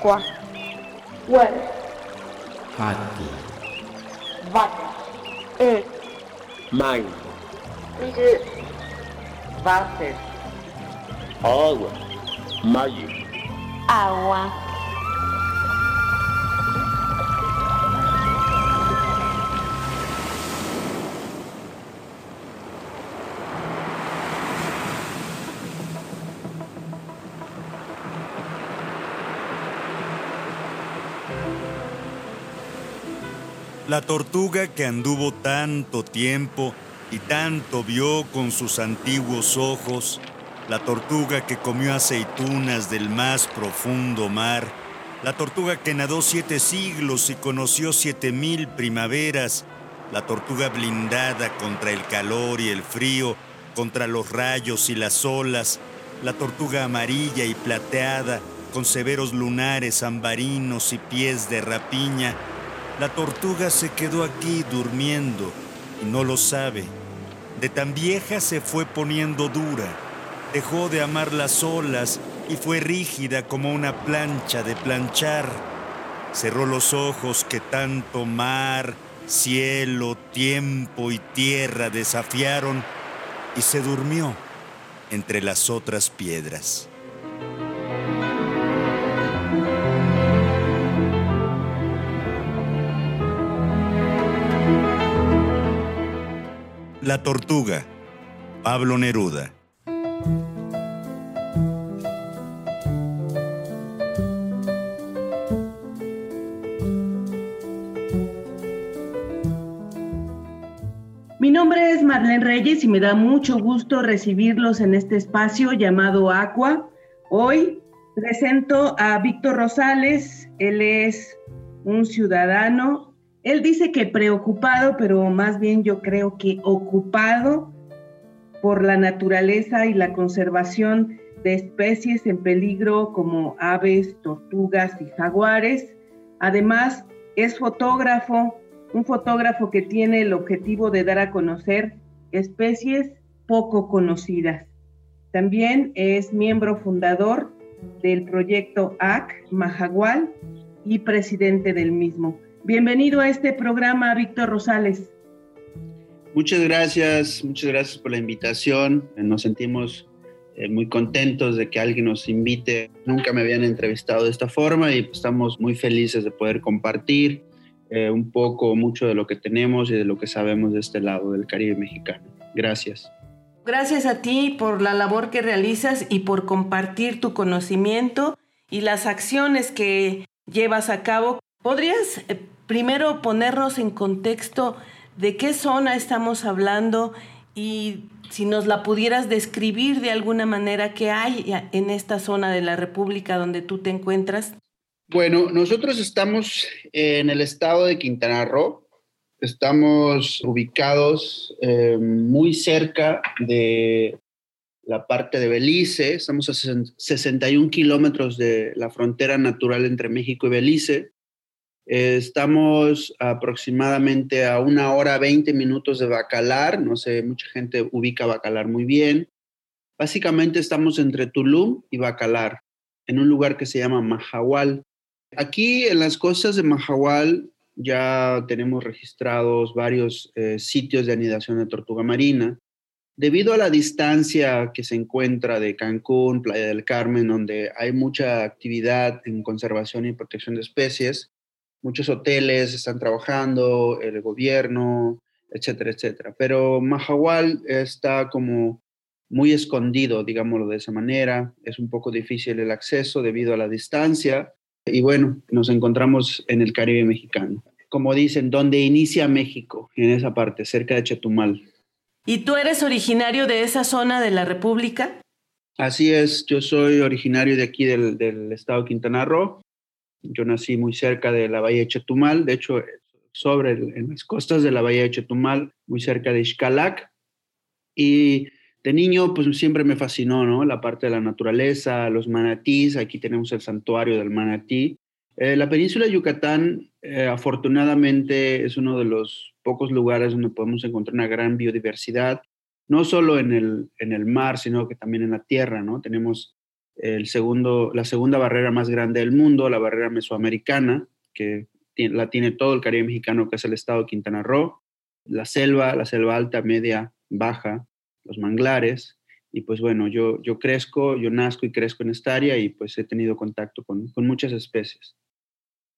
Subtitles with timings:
[0.00, 0.32] quatro,
[1.26, 1.62] coelho,
[2.78, 3.24] rato,
[4.50, 4.88] vaca,
[5.60, 7.06] um, mãe,
[7.98, 8.40] tigre,
[9.62, 10.14] váter,
[11.42, 11.90] água,
[12.64, 13.08] maio,
[13.88, 14.67] água.
[33.88, 36.74] La tortuga que anduvo tanto tiempo
[37.10, 40.20] y tanto vio con sus antiguos ojos,
[40.68, 44.68] la tortuga que comió aceitunas del más profundo mar,
[45.22, 49.64] la tortuga que nadó siete siglos y conoció siete mil primaveras,
[50.12, 53.36] la tortuga blindada contra el calor y el frío,
[53.74, 55.80] contra los rayos y las olas,
[56.22, 58.40] la tortuga amarilla y plateada,
[58.74, 62.36] con severos lunares ambarinos y pies de rapiña,
[62.98, 65.52] la tortuga se quedó aquí durmiendo
[66.02, 66.84] y no lo sabe.
[67.60, 69.88] De tan vieja se fue poniendo dura,
[70.52, 75.48] dejó de amar las olas y fue rígida como una plancha de planchar.
[76.32, 78.94] Cerró los ojos que tanto mar,
[79.26, 82.84] cielo, tiempo y tierra desafiaron
[83.56, 84.34] y se durmió
[85.10, 86.88] entre las otras piedras.
[97.08, 97.86] La tortuga,
[98.62, 99.50] Pablo Neruda.
[111.40, 116.30] Mi nombre es Marlene Reyes y me da mucho gusto recibirlos en este espacio llamado
[116.30, 116.90] Aqua.
[117.30, 117.82] Hoy
[118.16, 121.38] presento a Víctor Rosales, él es
[121.84, 123.07] un ciudadano,
[123.42, 127.72] él dice que preocupado, pero más bien yo creo que ocupado
[128.60, 135.94] por la naturaleza y la conservación de especies en peligro como aves, tortugas y jaguares.
[136.40, 137.04] Además,
[137.36, 138.58] es fotógrafo,
[138.92, 141.94] un fotógrafo que tiene el objetivo de dar a conocer
[142.32, 143.12] especies
[143.46, 144.66] poco conocidas.
[145.30, 147.52] También es miembro fundador
[148.02, 150.32] del proyecto AC Mahagual
[150.84, 152.38] y presidente del mismo.
[152.68, 155.08] Bienvenido a este programa, Víctor Rosales.
[156.34, 159.08] Muchas gracias, muchas gracias por la invitación.
[159.16, 160.06] Nos sentimos
[160.54, 162.90] eh, muy contentos de que alguien nos invite.
[163.06, 167.42] Nunca me habían entrevistado de esta forma y estamos muy felices de poder compartir
[167.88, 171.00] eh, un poco, mucho de lo que tenemos y de lo que sabemos de este
[171.00, 172.22] lado del Caribe mexicano.
[172.54, 173.10] Gracias.
[173.64, 178.36] Gracias a ti por la labor que realizas y por compartir tu conocimiento
[178.70, 181.38] y las acciones que llevas a cabo.
[181.62, 184.76] ¿Podrías eh, primero ponernos en contexto
[185.16, 187.12] de qué zona estamos hablando
[187.56, 192.60] y si nos la pudieras describir de alguna manera qué hay en esta zona de
[192.60, 194.54] la República donde tú te encuentras?
[195.10, 198.86] Bueno, nosotros estamos en el estado de Quintana Roo.
[199.40, 204.18] Estamos ubicados eh, muy cerca de
[204.82, 206.14] la parte de Belice.
[206.14, 211.12] Estamos a 61 kilómetros de la frontera natural entre México y Belice.
[211.90, 216.82] Estamos aproximadamente a una hora 20 minutos de Bacalar.
[216.82, 219.30] No sé, mucha gente ubica Bacalar muy bien.
[219.98, 222.60] Básicamente estamos entre Tulum y Bacalar,
[223.06, 224.82] en un lugar que se llama Mahahual.
[225.34, 231.64] Aquí en las costas de Mahahual ya tenemos registrados varios eh, sitios de anidación de
[231.64, 232.58] tortuga marina.
[233.16, 238.44] Debido a la distancia que se encuentra de Cancún, Playa del Carmen, donde hay mucha
[238.44, 241.32] actividad en conservación y protección de especies,
[241.82, 245.18] muchos hoteles están trabajando, el gobierno,
[245.50, 246.34] etcétera, etcétera.
[246.38, 248.82] Pero Mahahual está como
[249.30, 251.54] muy escondido, digámoslo de esa manera.
[251.64, 254.52] Es un poco difícil el acceso debido a la distancia.
[254.86, 257.62] Y bueno, nos encontramos en el Caribe mexicano.
[257.88, 261.62] Como dicen, donde inicia México, en esa parte, cerca de Chetumal.
[262.26, 265.20] ¿Y tú eres originario de esa zona de la República?
[265.78, 269.62] Así es, yo soy originario de aquí del, del estado de Quintana Roo.
[270.22, 272.82] Yo nací muy cerca de la bahía de Chetumal, de hecho,
[273.32, 277.10] sobre las costas de la bahía de Chetumal, muy cerca de Xcalac.
[277.94, 278.48] Y
[278.82, 280.64] de niño, pues siempre me fascinó, ¿no?
[280.64, 282.96] La parte de la naturaleza, los manatís.
[282.96, 284.98] Aquí tenemos el santuario del manatí.
[285.36, 290.82] Eh, la península de Yucatán, eh, afortunadamente, es uno de los pocos lugares donde podemos
[290.84, 292.42] encontrar una gran biodiversidad,
[292.88, 296.00] no solo en el, en el mar, sino que también en la tierra, ¿no?
[296.00, 296.57] Tenemos
[296.98, 302.52] el segundo, la segunda barrera más grande del mundo, la barrera mesoamericana, que la tiene
[302.52, 304.80] todo el Caribe mexicano, que es el estado de Quintana Roo,
[305.24, 307.86] la selva, la selva alta, media, baja,
[308.24, 309.18] los manglares.
[309.52, 312.98] Y pues bueno, yo, yo crezco, yo nazco y crezco en esta área y pues
[312.98, 315.16] he tenido contacto con, con muchas especies.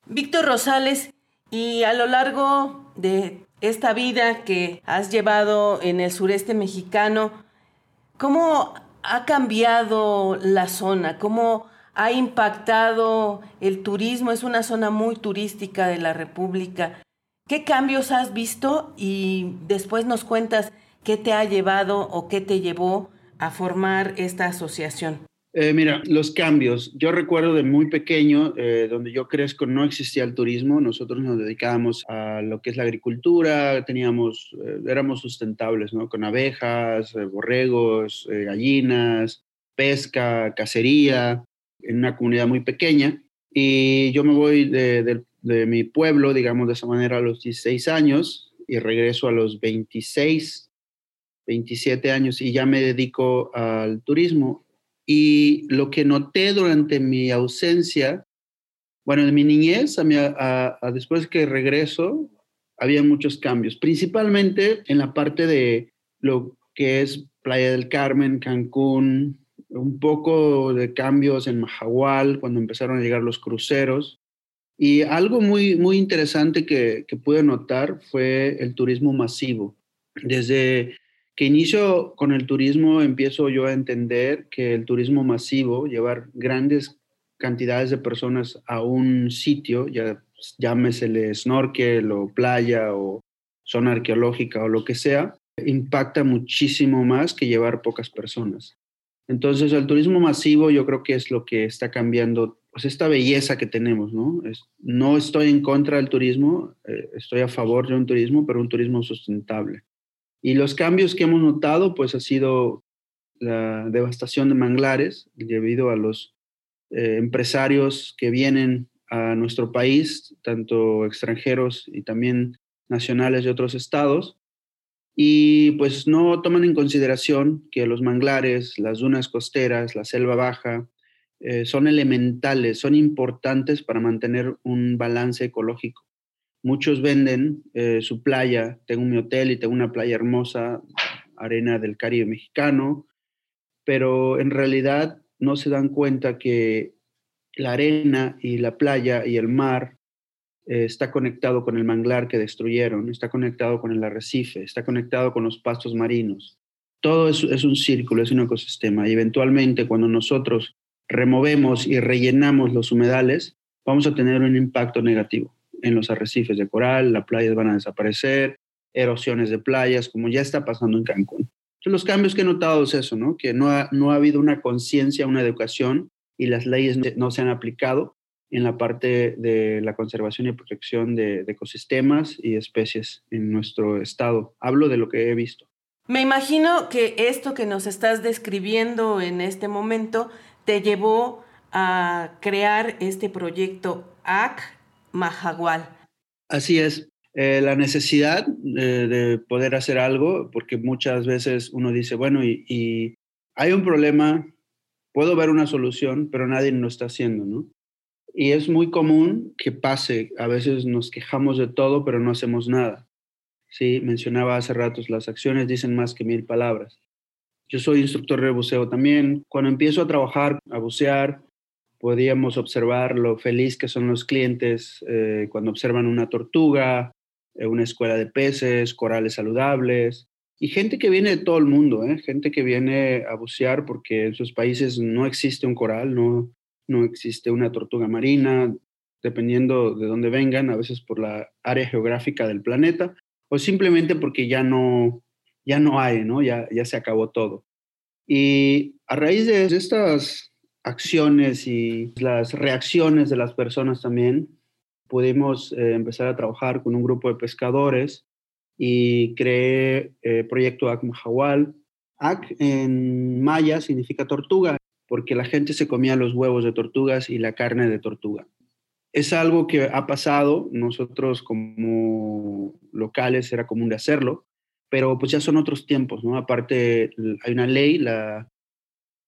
[0.07, 1.13] Víctor Rosales,
[1.51, 7.33] y a lo largo de esta vida que has llevado en el sureste mexicano,
[8.17, 11.19] ¿cómo ha cambiado la zona?
[11.19, 14.33] ¿Cómo ha impactado el turismo?
[14.33, 17.03] Es una zona muy turística de la República.
[17.49, 18.93] ¿Qué cambios has visto?
[18.97, 24.47] Y después nos cuentas qué te ha llevado o qué te llevó a formar esta
[24.47, 25.30] asociación.
[25.53, 26.93] Eh, mira, los cambios.
[26.97, 30.81] Yo recuerdo de muy pequeño, eh, donde yo crezco, no existía el turismo.
[30.81, 36.09] Nosotros nos dedicábamos a lo que es la agricultura, teníamos, eh, éramos sustentables, ¿no?
[36.09, 39.43] Con abejas, borregos, gallinas,
[39.75, 41.43] pesca, cacería,
[41.83, 43.21] en una comunidad muy pequeña.
[43.53, 47.89] Y yo me voy de, de mi pueblo, digamos de esa manera, a los 16
[47.89, 50.71] años y regreso a los 26,
[51.49, 54.65] 27 años y ya me dedico al turismo
[55.13, 58.29] y lo que noté durante mi ausencia,
[59.05, 62.31] bueno, en mi niñez, a, después que regreso,
[62.79, 69.45] había muchos cambios, principalmente en la parte de lo que es Playa del Carmen, Cancún,
[69.71, 74.21] un poco de cambios en Mahahual, cuando empezaron a llegar los cruceros.
[74.79, 79.77] Y algo muy, muy interesante que, que pude notar fue el turismo masivo.
[80.23, 80.95] Desde
[81.41, 87.01] que inicio con el turismo, empiezo yo a entender que el turismo masivo, llevar grandes
[87.39, 90.23] cantidades de personas a un sitio, ya
[90.59, 93.23] llámesele snorkel o playa o
[93.65, 95.35] zona arqueológica o lo que sea,
[95.65, 98.77] impacta muchísimo más que llevar pocas personas.
[99.27, 103.57] Entonces, el turismo masivo yo creo que es lo que está cambiando, pues esta belleza
[103.57, 104.43] que tenemos, ¿no?
[104.79, 108.69] no estoy en contra del turismo, eh, estoy a favor de un turismo, pero un
[108.69, 109.85] turismo sustentable.
[110.43, 112.85] Y los cambios que hemos notado, pues ha sido
[113.39, 116.35] la devastación de manglares debido a los
[116.91, 122.59] eh, empresarios que vienen a nuestro país, tanto extranjeros y también
[122.89, 124.37] nacionales de otros estados,
[125.17, 130.89] y pues no toman en consideración que los manglares, las dunas costeras, la selva baja,
[131.41, 136.10] eh, son elementales, son importantes para mantener un balance ecológico.
[136.63, 140.83] Muchos venden eh, su playa, tengo mi hotel y tengo una playa hermosa,
[141.37, 143.07] arena del Caribe mexicano,
[143.85, 146.93] pero en realidad no se dan cuenta que
[147.57, 149.97] la arena y la playa y el mar
[150.67, 155.33] eh, está conectado con el manglar que destruyeron, está conectado con el arrecife, está conectado
[155.33, 156.59] con los pastos marinos.
[157.01, 159.09] Todo es, es un círculo, es un ecosistema.
[159.09, 160.77] Y eventualmente cuando nosotros
[161.09, 163.57] removemos y rellenamos los humedales,
[163.87, 167.75] vamos a tener un impacto negativo en los arrecifes de coral, las playas van a
[167.75, 168.59] desaparecer,
[168.93, 171.51] erosiones de playas, como ya está pasando en Cancún.
[171.81, 173.37] Entonces, los cambios que he notado es eso, ¿no?
[173.37, 177.43] Que no ha, no ha habido una conciencia, una educación y las leyes no se
[177.43, 178.17] han aplicado
[178.51, 184.03] en la parte de la conservación y protección de, de ecosistemas y especies en nuestro
[184.03, 184.55] estado.
[184.61, 185.67] Hablo de lo que he visto.
[186.09, 190.31] Me imagino que esto que nos estás describiendo en este momento
[190.65, 194.80] te llevó a crear este proyecto AC
[195.13, 195.89] Mahagual.
[196.49, 197.11] Así es.
[197.35, 203.15] Eh, la necesidad eh, de poder hacer algo, porque muchas veces uno dice, bueno, y,
[203.55, 204.47] hay un problema,
[205.13, 207.67] puedo ver una solución, pero nadie lo está haciendo, ¿no?
[208.33, 212.69] Y es muy común que pase, a veces nos quejamos de todo, pero no hacemos
[212.69, 213.07] nada.
[213.69, 217.01] Sí, mencionaba hace ratos, las acciones dicen más que mil palabras.
[217.69, 219.45] Yo soy instructor de buceo también.
[219.49, 221.43] Cuando empiezo a trabajar, a bucear,
[222.01, 227.13] podíamos observar lo feliz que son los clientes eh, cuando observan una tortuga,
[227.55, 230.27] eh, una escuela de peces, corales saludables
[230.59, 232.19] y gente que viene de todo el mundo, ¿eh?
[232.19, 236.51] gente que viene a bucear porque en sus países no existe un coral, no,
[236.89, 238.75] no existe una tortuga marina,
[239.23, 243.15] dependiendo de dónde vengan, a veces por la área geográfica del planeta
[243.51, 245.23] o simplemente porque ya no,
[245.67, 246.41] ya no hay, ¿no?
[246.41, 247.67] Ya, ya se acabó todo.
[248.27, 250.50] Y a raíz de estas
[250.83, 254.49] acciones y las reacciones de las personas también,
[255.09, 258.27] pudimos eh, empezar a trabajar con un grupo de pescadores
[258.79, 261.75] y creé el eh, proyecto Akmahawal.
[262.19, 264.77] Ak en maya significa tortuga,
[265.09, 268.47] porque la gente se comía los huevos de tortugas y la carne de tortuga.
[269.13, 274.47] Es algo que ha pasado, nosotros como locales era común de hacerlo,
[274.89, 276.37] pero pues ya son otros tiempos, ¿no?
[276.37, 277.11] Aparte
[277.45, 278.49] hay una ley, la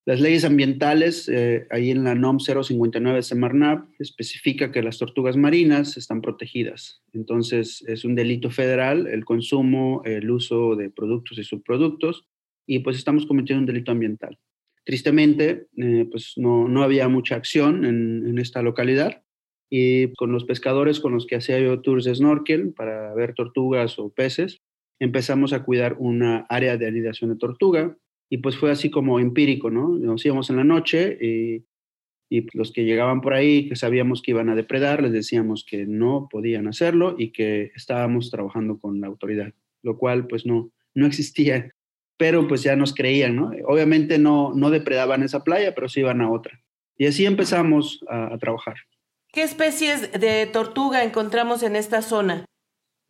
[0.05, 5.95] Las leyes ambientales, eh, ahí en la NOM 059 de especifica que las tortugas marinas
[5.95, 7.01] están protegidas.
[7.13, 12.27] Entonces, es un delito federal el consumo, el uso de productos y subproductos,
[12.67, 14.37] y pues estamos cometiendo un delito ambiental.
[14.83, 19.23] Tristemente, eh, pues no, no, había mucha acción en, en, esta localidad
[19.69, 23.97] y con los pescadores con los que hacía yo tours de snorkel para ver tortugas
[23.97, 24.61] o peces,
[24.99, 27.97] empezamos a cuidar una área de anidación de tortuga
[28.33, 29.89] y pues fue así como empírico, ¿no?
[29.89, 31.65] Nos íbamos en la noche y,
[32.53, 36.29] los que llegaban por ahí, que sabíamos que iban a depredar, les decíamos que no
[36.31, 41.75] podían hacerlo y que estábamos trabajando con la autoridad, lo cual pues no, no existía,
[42.17, 43.51] pero pues ya nos creían, ¿no?
[43.67, 46.59] Obviamente no, no depredaban esa playa, pero sí iban a otra.
[46.97, 48.77] Y así empezamos a trabajar.
[49.31, 52.45] ¿Qué especies de tortuga encontramos en esta zona?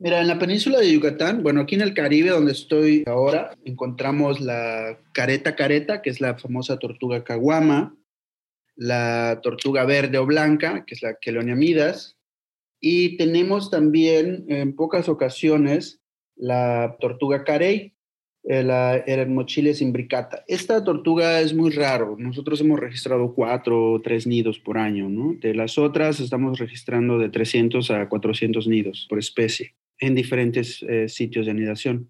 [0.04, 4.42] Mira, en la península de Yucatán, bueno, aquí en el Caribe donde estoy ahora, encontramos
[4.42, 7.96] la careta careta, que es la famosa tortuga caguama,
[8.76, 12.18] la tortuga verde o blanca, que es la queloniamidas,
[12.82, 16.02] y tenemos también en pocas ocasiones
[16.36, 17.94] la tortuga carey,
[18.44, 20.44] eh, la Ermochiles imbricata.
[20.50, 22.18] Esta tortuga es muy raro.
[22.20, 25.38] Nosotros hemos registrado cuatro o tres nidos por año, ¿no?
[25.40, 31.08] De las otras estamos registrando de 300 a 400 nidos por especie en diferentes eh,
[31.08, 32.10] sitios de anidación.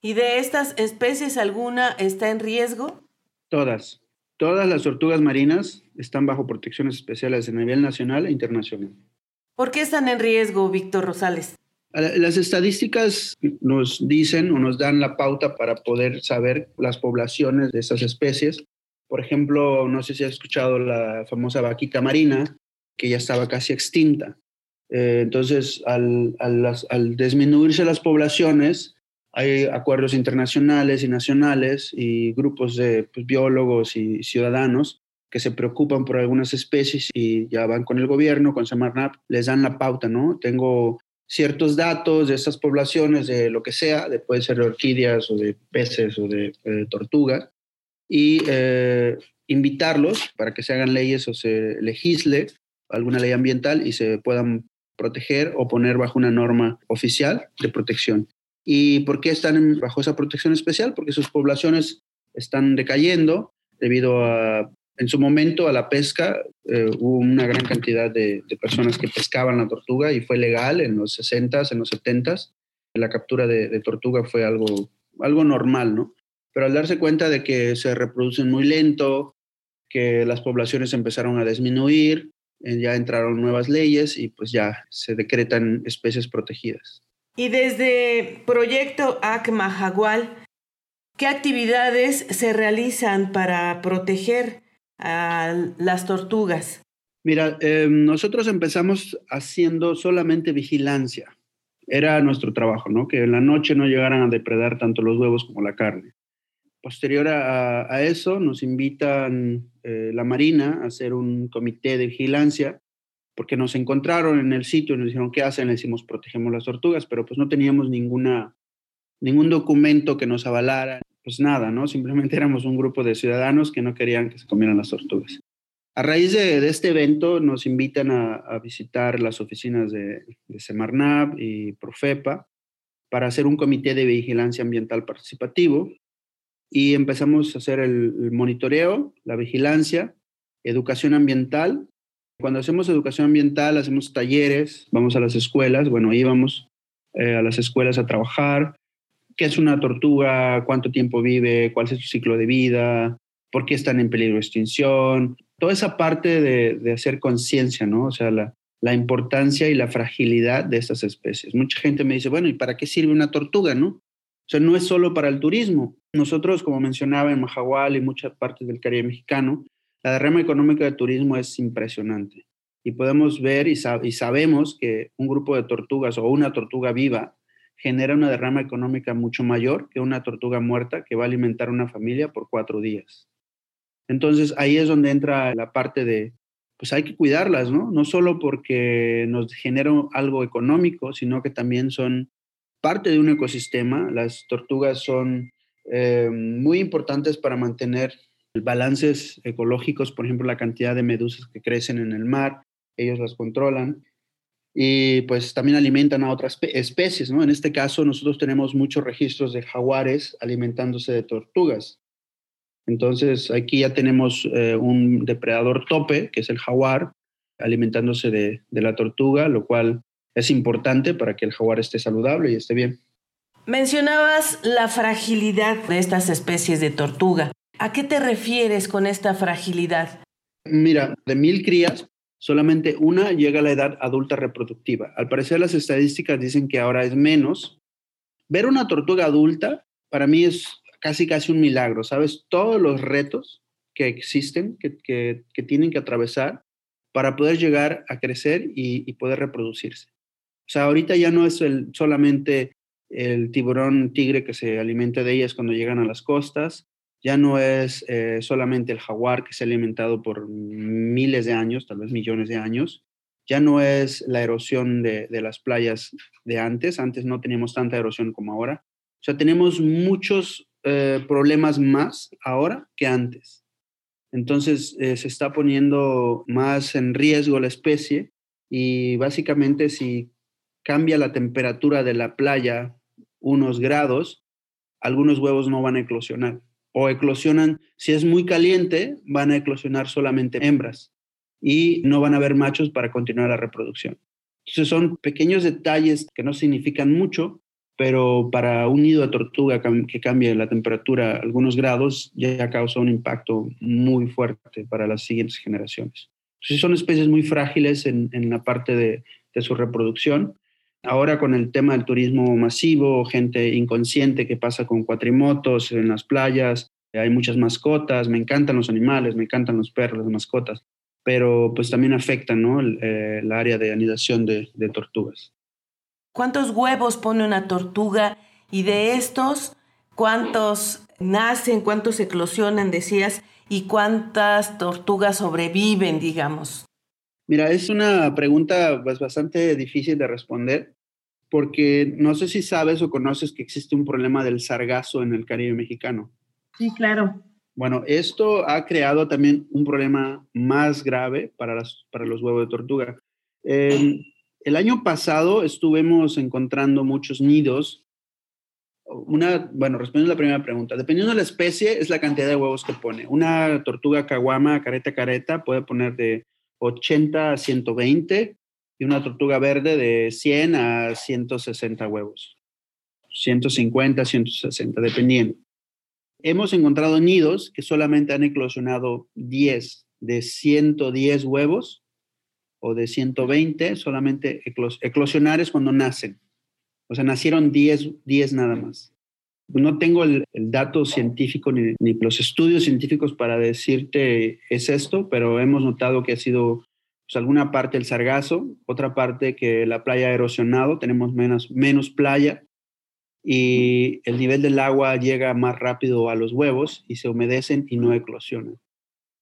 [0.00, 3.02] ¿Y de estas especies alguna está en riesgo?
[3.48, 4.00] Todas.
[4.38, 8.92] Todas las tortugas marinas están bajo protecciones especiales a nivel nacional e internacional.
[9.56, 11.56] ¿Por qué están en riesgo, Víctor Rosales?
[11.92, 17.80] Las estadísticas nos dicen o nos dan la pauta para poder saber las poblaciones de
[17.80, 18.64] esas especies.
[19.08, 22.56] Por ejemplo, no sé si has escuchado la famosa vaquita marina,
[22.96, 24.38] que ya estaba casi extinta.
[24.90, 28.94] Eh, entonces, al, al, al, disminuirse las poblaciones,
[29.32, 36.06] hay acuerdos internacionales y nacionales y grupos de pues, biólogos y ciudadanos que se preocupan
[36.06, 40.08] por algunas especies y ya van con el gobierno, con Semarnap, les dan la pauta,
[40.08, 40.38] ¿no?
[40.40, 45.30] Tengo ciertos datos de estas poblaciones, de lo que sea, de, puede ser de orquídeas
[45.30, 47.50] o de peces o de, de tortugas,
[48.08, 52.46] y eh, invitarlos para que se hagan leyes o se legisle
[52.88, 54.68] alguna ley ambiental y se puedan
[54.98, 58.28] proteger o poner bajo una norma oficial de protección.
[58.64, 60.92] ¿Y por qué están bajo esa protección especial?
[60.92, 62.02] Porque sus poblaciones
[62.34, 66.42] están decayendo debido a, en su momento, a la pesca.
[66.64, 70.98] Eh, hubo una gran cantidad de, personas que pescaban la tortuga y fue legal en
[70.98, 72.52] los 60s, en los 70s.
[72.94, 74.90] La captura de, de tortuga fue algo,
[75.20, 76.14] algo normal, ¿no?
[76.52, 79.36] Pero al darse cuenta de que se reproducen muy lento,
[79.88, 85.82] que las poblaciones empezaron a disminuir, ya entraron nuevas leyes y pues ya se decretan
[85.84, 87.02] especies protegidas.
[87.36, 90.36] Y desde Proyecto ACMA Jagual,
[91.16, 94.62] ¿qué actividades se realizan para proteger
[94.98, 96.82] a las tortugas?
[97.24, 101.36] Mira, eh, nosotros empezamos haciendo solamente vigilancia.
[101.86, 103.06] Era nuestro trabajo, ¿no?
[103.06, 106.14] Que en la noche no llegaran a depredar tanto los huevos como la carne.
[106.80, 112.80] Posterior a, eso, nos invitan eh, la Marina a hacer un comité de vigilancia,
[113.34, 115.66] porque nos encontraron en el sitio y nos dijeron, ¿qué hacen?
[115.66, 118.56] Le decimos, protegemos las tortugas, pero pues no teníamos ninguna,
[119.20, 121.88] ningún documento que nos avalara, pues nada, ¿no?
[121.88, 125.40] Simplemente éramos un grupo de ciudadanos que no querían que se comieran las tortugas.
[125.96, 131.34] A raíz de, este evento nos invitan a, a visitar las oficinas de, de Semarnap
[131.40, 132.46] y Profepa
[133.10, 135.90] para hacer un comité de vigilancia ambiental participativo
[136.70, 140.14] y empezamos a hacer el, monitoreo, la vigilancia,
[140.64, 141.88] educación ambiental.
[142.40, 146.68] Cuando hacemos educación ambiental, hacemos talleres, vamos a las escuelas, bueno, íbamos
[147.14, 148.76] eh, a las escuelas a trabajar,
[149.36, 153.16] qué es una tortuga, cuánto tiempo vive, cuál es su ciclo de vida,
[153.50, 158.06] por qué están en peligro de extinción, toda esa parte de, de hacer conciencia, ¿no?
[158.06, 161.54] O sea, la, la importancia y la fragilidad de estas especies.
[161.54, 164.00] Mucha gente me dice, bueno, ¿y para qué sirve una tortuga, no?
[164.48, 165.94] O sea, no es solo para el turismo.
[166.14, 169.66] Nosotros, como mencionaba en Mahahual y muchas partes del Caribe mexicano,
[170.02, 172.46] la derrama económica de turismo es impresionante.
[172.82, 176.92] Y podemos ver y, sab y, sabemos que un grupo de tortugas o una tortuga
[176.92, 177.36] viva
[177.76, 181.86] genera una derrama económica mucho mayor que una tortuga muerta que va a alimentar una
[181.88, 183.28] familia por cuatro días.
[184.08, 186.32] Entonces ahí es donde entra la parte de,
[186.78, 187.90] pues hay que cuidarlas, ¿no?
[187.90, 192.30] No solo porque nos genera algo económico, sino que también son
[192.80, 194.10] parte de un ecosistema.
[194.10, 195.50] Las tortugas son
[195.90, 198.12] eh, muy importantes para mantener
[198.54, 202.62] balances ecológicos, por ejemplo, la cantidad de medusas que crecen en el mar,
[202.96, 204.04] ellos las controlan
[204.74, 207.42] y pues también alimentan a otras especies, ¿no?
[207.42, 212.00] En este caso nosotros tenemos muchos registros de jaguares alimentándose de tortugas.
[212.86, 217.12] Entonces aquí ya tenemos eh, un depredador tope, que es el jaguar,
[217.58, 220.02] alimentándose de, de la tortuga, lo cual
[220.38, 223.00] es importante para que el jaguar esté saludable y esté bien.
[223.66, 227.52] Mencionabas la fragilidad de estas especies de tortuga.
[227.78, 230.20] ¿A qué te refieres con esta fragilidad?
[230.64, 235.12] Mira, de mil crías, solamente una llega a la edad adulta reproductiva.
[235.16, 237.80] Al parecer las estadísticas dicen que ahora es menos.
[238.48, 240.66] Ver una tortuga adulta para mí es
[241.00, 242.46] casi casi un milagro, ¿sabes?
[242.48, 246.64] Todos los retos que existen, que, que, que tienen que atravesar
[247.12, 250.08] para poder llegar a crecer y, y, poder reproducirse.
[250.68, 252.76] O sea, ahorita ya no es el, solamente
[253.10, 256.86] el tiburón tigre que se alimenta de ellas cuando llegan a las costas,
[257.24, 261.86] ya no es eh, solamente el jaguar que se ha alimentado por miles de años,
[261.86, 263.02] tal vez millones de años,
[263.48, 267.96] ya no es la erosión de, de, las playas de antes, antes no teníamos tanta
[267.96, 268.84] erosión como ahora,
[269.20, 273.64] o sea, tenemos muchos eh, problemas más ahora que antes.
[274.32, 278.30] Entonces eh, se está poniendo más en riesgo la especie
[278.70, 280.30] y básicamente si
[280.88, 282.96] cambia la temperatura de la playa
[283.40, 284.42] unos grados,
[285.02, 290.08] algunos huevos no van a eclosionar o eclosionan, si es muy caliente, van a eclosionar
[290.08, 291.12] solamente hembras
[291.60, 294.18] y no van a haber machos para continuar la reproducción.
[294.64, 297.60] Entonces son pequeños detalles que no significan mucho,
[297.98, 303.10] pero para un nido de tortuga que cambie la temperatura algunos grados ya causa un
[303.10, 306.30] impacto muy fuerte para las siguientes generaciones.
[306.62, 309.22] Entonces son especies muy frágiles en, en la parte de,
[309.54, 310.54] de su reproducción.
[311.04, 316.24] Ahora con el tema del turismo masivo, gente inconsciente que pasa con cuatrimotos en las
[316.24, 320.84] playas, hay muchas mascotas, me encantan los animales, me encantan los perros, las mascotas,
[321.22, 322.80] pero pues también afectan ¿no?
[322.80, 325.52] el, eh, área de anidación de tortugas.
[326.32, 328.38] ¿Cuántos huevos pone una tortuga?
[328.70, 329.76] Y de estos,
[330.14, 336.87] ¿cuántos nacen, cuántos eclosionan, decías, y cuántas tortugas sobreviven, digamos?
[337.48, 340.94] Mira, es una pregunta pues, bastante difícil de responder
[341.50, 345.46] porque no sé si sabes o conoces que existe un problema del sargazo en el
[345.46, 346.30] Caribe mexicano.
[346.76, 347.42] Sí, claro.
[347.74, 352.70] Bueno, esto ha creado también un problema más grave para, las, para los huevos de
[352.70, 353.18] tortuga.
[353.64, 354.20] Eh,
[354.60, 358.04] el año pasado estuvimos encontrando muchos nidos.
[359.04, 362.56] Una, bueno, respondiendo a la primera pregunta, dependiendo de la especie, es la cantidad de
[362.56, 363.26] huevos que pone.
[363.26, 366.44] Una tortuga caguama, careta careta, puede poner de
[366.78, 368.56] 80 a 120
[368.98, 372.56] y una tortuga verde de 100 a 160 huevos.
[373.30, 375.54] 150, 160, dependiendo.
[376.40, 382.02] Hemos encontrado nidos que solamente han eclosionado 10 de 110 huevos
[382.80, 386.40] o de 120, solamente eclos eclosionar es cuando nacen.
[387.08, 389.12] O sea, nacieron 10, 10 nada más.
[389.68, 395.60] No tengo el, dato científico ni, ni, los estudios científicos para decirte es esto, pero
[395.60, 396.84] hemos notado que ha sido
[397.26, 402.08] pues, alguna parte el sargazo, otra parte que la playa ha erosionado, tenemos menos, menos
[402.08, 402.64] playa
[403.44, 407.96] y el nivel del agua llega más rápido a los huevos y se humedecen y
[407.96, 408.78] no eclosionan.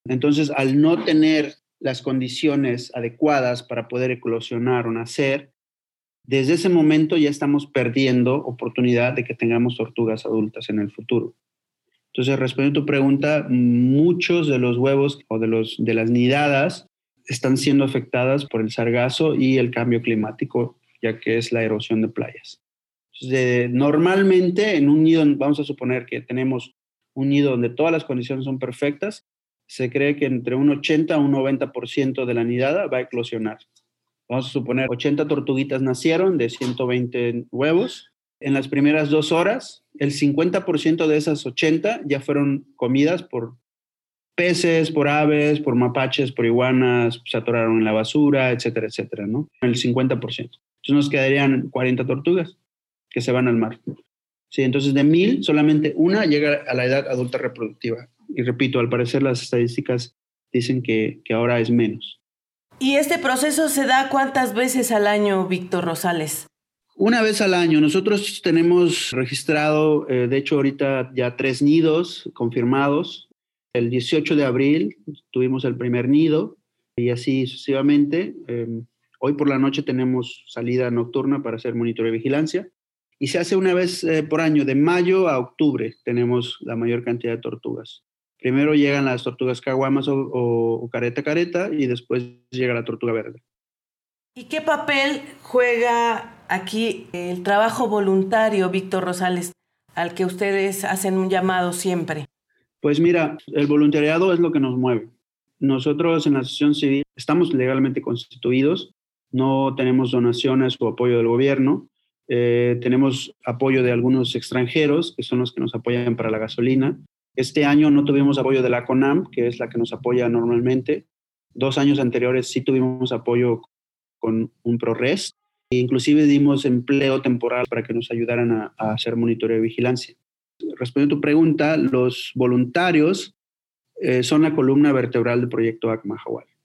[0.08, 5.52] Entonces, al no tener las condiciones adecuadas para poder eclosionar o nacer,
[6.26, 11.34] desde ese momento ya estamos perdiendo oportunidad de que tengamos tortugas adultas en el futuro.
[12.12, 16.88] Entonces, respondiendo a tu pregunta, muchos de los huevos o de, los, de las nidadas
[17.26, 22.00] están siendo afectadas por el sargazo y el cambio climático, ya que es la erosión
[22.00, 22.62] de playas.
[23.12, 26.74] Entonces, normalmente en un nido, vamos a suponer que tenemos
[27.14, 29.26] un nido donde todas las condiciones son perfectas,
[29.66, 33.58] se cree que entre un 80 a un 90% de la nidada va a eclosionar.
[34.28, 38.10] Vamos a suponer 80 tortuguitas nacieron de 120 huevos.
[38.40, 43.54] En las primeras dos horas, el 50% de esas 80 ya fueron comidas por
[44.34, 49.48] peces, por aves, por mapaches, por iguanas, se atoraron en la basura, etcétera, etcétera, ¿no?
[49.62, 50.20] El 50%.
[50.20, 52.58] Entonces nos quedarían 40 tortugas
[53.08, 53.80] que se van al mar.
[54.50, 58.88] Sí, entonces de mil, solamente una llega a la edad adulta reproductiva y repito, al
[58.88, 60.14] parecer las estadísticas
[60.52, 62.20] dicen que, que ahora es menos.
[62.78, 66.46] ¿Y este proceso se da cuántas veces al año, Víctor Rosales?
[66.94, 67.80] Una vez al año.
[67.80, 73.28] Nosotros tenemos registrado, eh, de hecho, ahorita ya tres nidos confirmados.
[73.72, 74.96] El 18 de abril
[75.30, 76.56] tuvimos el primer nido
[76.96, 78.34] y así sucesivamente.
[78.48, 78.66] Eh,
[79.20, 82.68] hoy por la noche tenemos salida nocturna para hacer monitoreo de vigilancia
[83.18, 87.04] y se hace una vez eh, por año, de mayo a octubre tenemos la mayor
[87.04, 88.05] cantidad de tortugas.
[88.46, 93.12] Primero llegan las tortugas caguamas o, o, o, careta careta y después llega la tortuga
[93.12, 93.42] verde.
[94.36, 99.50] ¿Y qué papel juega aquí el trabajo voluntario, Víctor Rosales,
[99.96, 102.26] al que ustedes hacen un llamado siempre?
[102.80, 105.08] Pues mira, el voluntariado es lo que nos mueve.
[105.58, 108.92] Nosotros en la Asociación Civil estamos legalmente constituidos,
[109.32, 111.88] no tenemos donaciones o apoyo del gobierno,
[112.28, 116.96] eh, tenemos apoyo de algunos extranjeros, que son los que nos apoyan para la gasolina.
[117.36, 121.06] Este año no tuvimos apoyo de la CONAM, que es la que nos apoya normalmente.
[121.54, 123.62] Dos años anteriores sí tuvimos apoyo
[124.18, 125.36] con un ProRes.
[125.70, 130.16] E inclusive dimos empleo temporal para que nos ayudaran a, a hacer monitoreo de vigilancia.
[130.78, 133.34] Respondiendo a tu pregunta, los voluntarios
[134.00, 136.56] eh, son la columna vertebral del proyecto ACMA Hawaii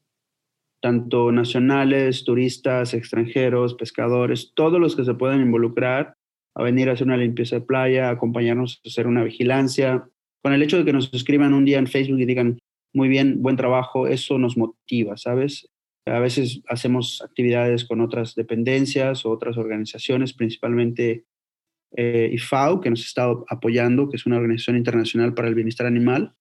[0.82, 6.16] tanto nacionales, turistas, extranjeros, pescadores, todos los que se puedan involucrar
[6.56, 10.10] a venir a hacer una limpieza de playa, a acompañarnos a hacer una vigilancia.
[10.42, 12.60] Con el hecho de que nos escriban un día en Facebook y digan,
[12.94, 15.70] muy bien, buen trabajo, eso nos motiva, ¿sabes?
[16.06, 21.26] A veces hacemos actividades con otras dependencias o otras organizaciones, principalmente
[21.96, 26.34] eh, IFAO, que nos está apoyando, que es una organización internacional para el bienestar animal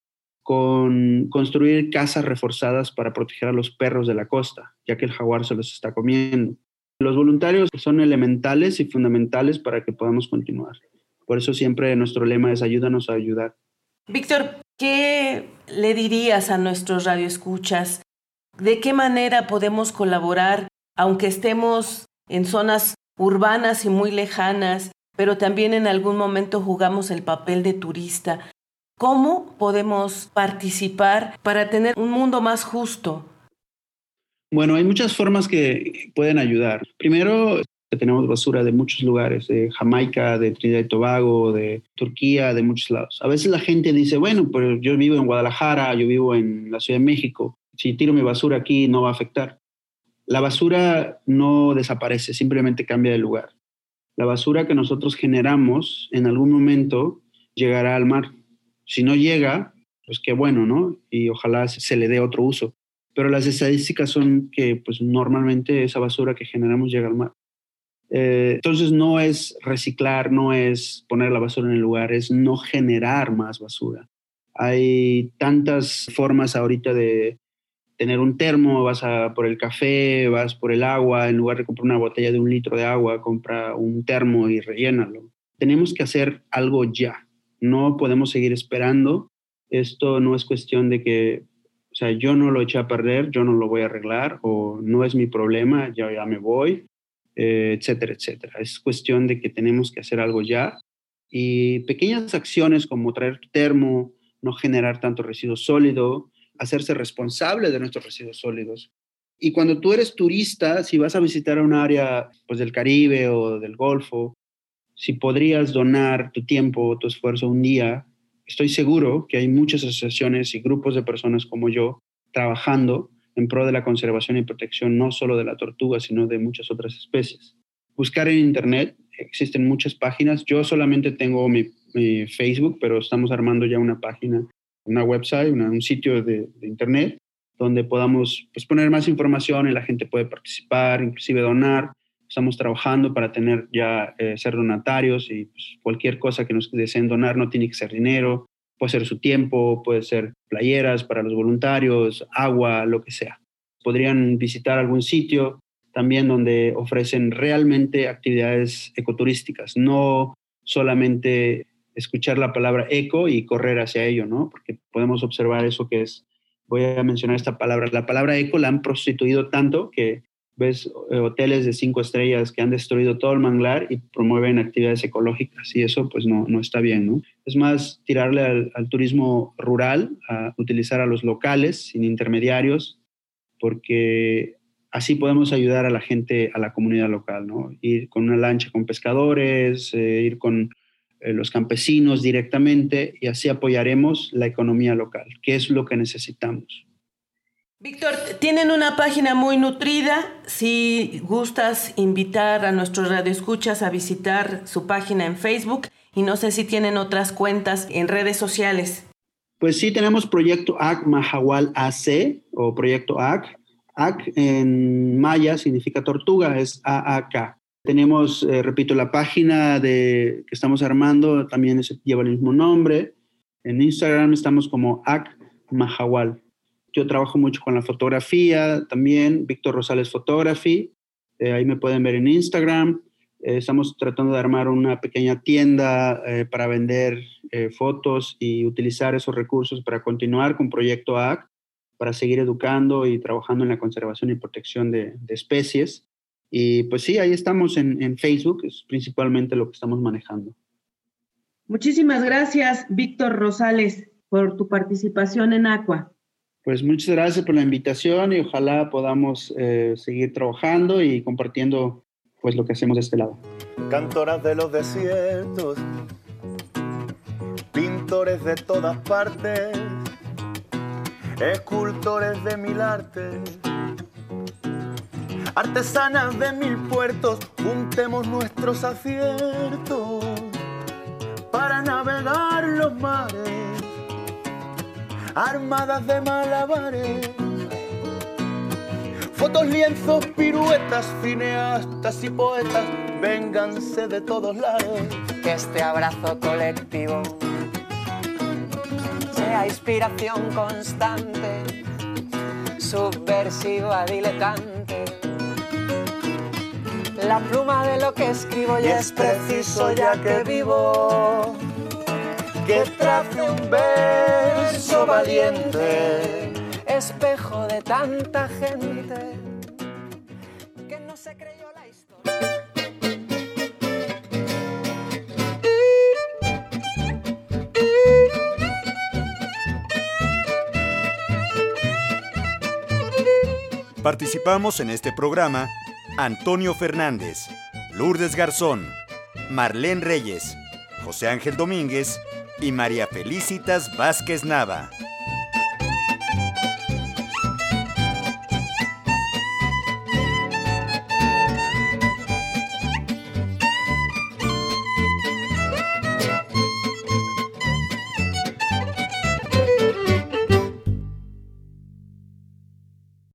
[0.42, 5.12] con construir casas reforzadas para proteger a los perros de la costa, ya que el
[5.12, 6.56] jaguar se los está comiendo.
[6.98, 10.76] Los voluntarios son elementales y fundamentales para que podamos continuar.
[11.26, 13.54] Por eso siempre nuestro lema es ayúdanos a ayudar.
[14.12, 18.02] Víctor, ¿qué le dirías a nuestros radioescuchas?
[18.58, 25.74] ¿De qué manera podemos colaborar, aunque estemos en zonas urbanas y muy lejanas, pero también
[25.74, 28.50] en algún momento jugamos el papel de turista?
[28.98, 33.26] ¿Cómo podemos participar para tener un mundo más justo?
[34.52, 36.82] Bueno, hay muchas formas que pueden ayudar.
[36.98, 37.62] Primero,
[37.96, 42.90] tenemos basura de muchos lugares, de Jamaica, de Trinidad y Tobago, de Turquía, de muchos
[42.90, 43.18] lados.
[43.20, 46.80] A veces la gente dice, bueno, pero yo vivo en Guadalajara, yo vivo en la
[46.80, 49.60] Ciudad de México, si tiro mi basura aquí no va a afectar.
[50.26, 53.50] La basura no desaparece, simplemente cambia de lugar.
[54.16, 57.22] La basura que nosotros generamos en algún momento
[57.54, 58.30] llegará al mar
[58.90, 59.72] si no llega,
[60.04, 60.96] pues qué bueno, ¿no?
[61.10, 62.74] Y ojalá se le dé otro uso.
[63.14, 67.32] Pero las estadísticas son que pues normalmente esa basura que generamos llega al mar.
[68.10, 72.56] Eh, entonces no es reciclar, no es poner la basura en el lugar, es no
[72.56, 74.08] generar más basura.
[74.54, 77.38] Hay tantas formas ahorita de
[77.96, 79.02] tener un termo, vas
[79.34, 82.50] por el café, vas por el agua, en lugar de comprar una botella de un
[82.50, 85.30] litro de agua, compra un termo y rellénalo.
[85.58, 87.26] Tenemos que hacer algo ya.
[87.60, 89.28] No podemos seguir esperando.
[89.68, 91.42] Esto no es cuestión de que,
[91.92, 94.80] o sea, yo no lo eché a perder, yo no lo voy a arreglar o
[94.82, 96.86] no es mi problema, ya, ya me voy,
[97.42, 98.60] eh, etcétera, etcétera.
[98.60, 100.76] Es cuestión de que tenemos que hacer algo ya
[101.30, 108.04] y pequeñas acciones como traer termo, no generar tanto residuo sólido, hacerse responsable de nuestros
[108.04, 108.92] residuos sólidos.
[109.38, 113.58] Y cuando tú eres turista, si vas a visitar un área pues, del Caribe o
[113.58, 114.34] del Golfo,
[114.94, 118.04] si podrías donar tu tiempo, tu esfuerzo un día,
[118.44, 122.00] estoy seguro que hay muchas asociaciones y grupos de personas como yo
[122.32, 126.38] trabajando en pro de la conservación y protección no solo de la tortuga, sino de
[126.38, 127.56] muchas otras especies.
[127.96, 130.44] Buscar en Internet, existen muchas páginas.
[130.44, 131.70] Yo solamente tengo mi,
[132.28, 134.46] Facebook, pero estamos armando ya una página,
[134.84, 137.18] una website, un sitio de, Internet
[137.58, 141.90] donde podamos pues, poner más información y la gente puede participar, inclusive donar
[142.30, 147.08] estamos trabajando para tener ya eh, ser donatarios y pues, cualquier cosa que nos deseen
[147.08, 148.46] donar no tiene que ser dinero,
[148.80, 153.38] puede ser su tiempo, puede ser playeras para los voluntarios, agua, lo que sea.
[153.84, 155.60] Podrían visitar algún sitio
[155.92, 160.32] también donde ofrecen realmente actividades ecoturísticas, no
[160.64, 164.48] solamente escuchar la palabra eco y correr hacia ello, ¿no?
[164.48, 166.24] Porque podemos observar eso que es,
[166.66, 170.22] voy a mencionar esta palabra, la palabra eco la han prostituido tanto que
[170.56, 175.02] ves eh, hoteles de cinco estrellas que han destruido todo el manglar y promueven actividades
[175.04, 177.22] ecológicas y eso pues no, no está bien, ¿no?
[177.50, 183.00] Es más tirarle al, turismo rural, a utilizar a los locales sin intermediarios,
[183.58, 184.58] porque
[184.92, 187.72] así podemos ayudar a la gente, a la comunidad local, ¿no?
[187.80, 190.70] Ir con una lancha con pescadores, eh, ir con
[191.18, 196.86] eh, los campesinos directamente y así apoyaremos la economía local, que es lo que necesitamos.
[197.80, 200.40] Víctor, tienen una página muy nutrida.
[200.46, 206.50] Si gustas invitar a nuestros radioescuchas a visitar su página en Facebook y no sé
[206.50, 209.06] si tienen otras cuentas en redes sociales.
[209.58, 213.56] Pues sí, tenemos Proyecto AC Mahawal AC o Proyecto AC.
[213.94, 217.56] AC en maya significa tortuga, es AAK.
[217.82, 223.14] Tenemos, eh, repito, la página de, que estamos armando, también lleva el mismo nombre.
[223.64, 225.28] En Instagram estamos como AC
[225.70, 226.42] Mahawal.
[226.92, 230.92] Yo trabajo mucho con la fotografía también, Víctor Rosales Photography.
[231.38, 233.00] Eh, ahí me pueden ver en Instagram.
[233.42, 239.14] Eh, estamos tratando de armar una pequeña tienda eh, para vender eh, fotos y utilizar
[239.14, 241.48] esos recursos para continuar con Proyecto AC,
[241.96, 246.06] para seguir educando y trabajando en la conservación y protección de, de especies.
[246.50, 250.52] Y pues sí, ahí estamos en, en Facebook, es principalmente lo que estamos manejando.
[251.66, 256.12] Muchísimas gracias, Víctor Rosales, por tu participación en Aqua.
[256.62, 262.04] Pues muchas gracias por la invitación y ojalá podamos eh, seguir trabajando y compartiendo
[262.40, 263.38] pues lo que hacemos de este lado.
[263.90, 265.78] Cantoras de los desiertos,
[267.72, 269.78] pintores de todas partes,
[271.40, 273.58] escultores de mil artes,
[275.54, 280.24] artesanas de mil puertos, juntemos nuestros aciertos
[281.50, 283.82] para navegar los mares,
[285.34, 287.49] armadas de malabares.
[289.40, 292.84] Fotos, lienzos, piruetas, cineastas y poetas,
[293.22, 295.00] vénganse de todos lados.
[295.42, 297.22] Que este abrazo colectivo
[299.32, 301.84] sea inspiración constante,
[302.78, 305.06] subversiva, diletante.
[307.26, 311.56] La pluma de lo que escribo ya es preciso ya que vivo.
[312.66, 316.59] Que trace un verso valiente
[317.00, 319.32] espejo de tanta gente
[320.86, 322.66] que no se creyó la historia.
[334.02, 335.70] Participamos en este programa
[336.18, 337.48] Antonio Fernández,
[337.94, 338.86] Lourdes Garzón,
[339.48, 340.54] Marlene Reyes,
[341.02, 342.20] José Ángel Domínguez
[342.60, 344.90] y María Felicitas Vázquez Nava.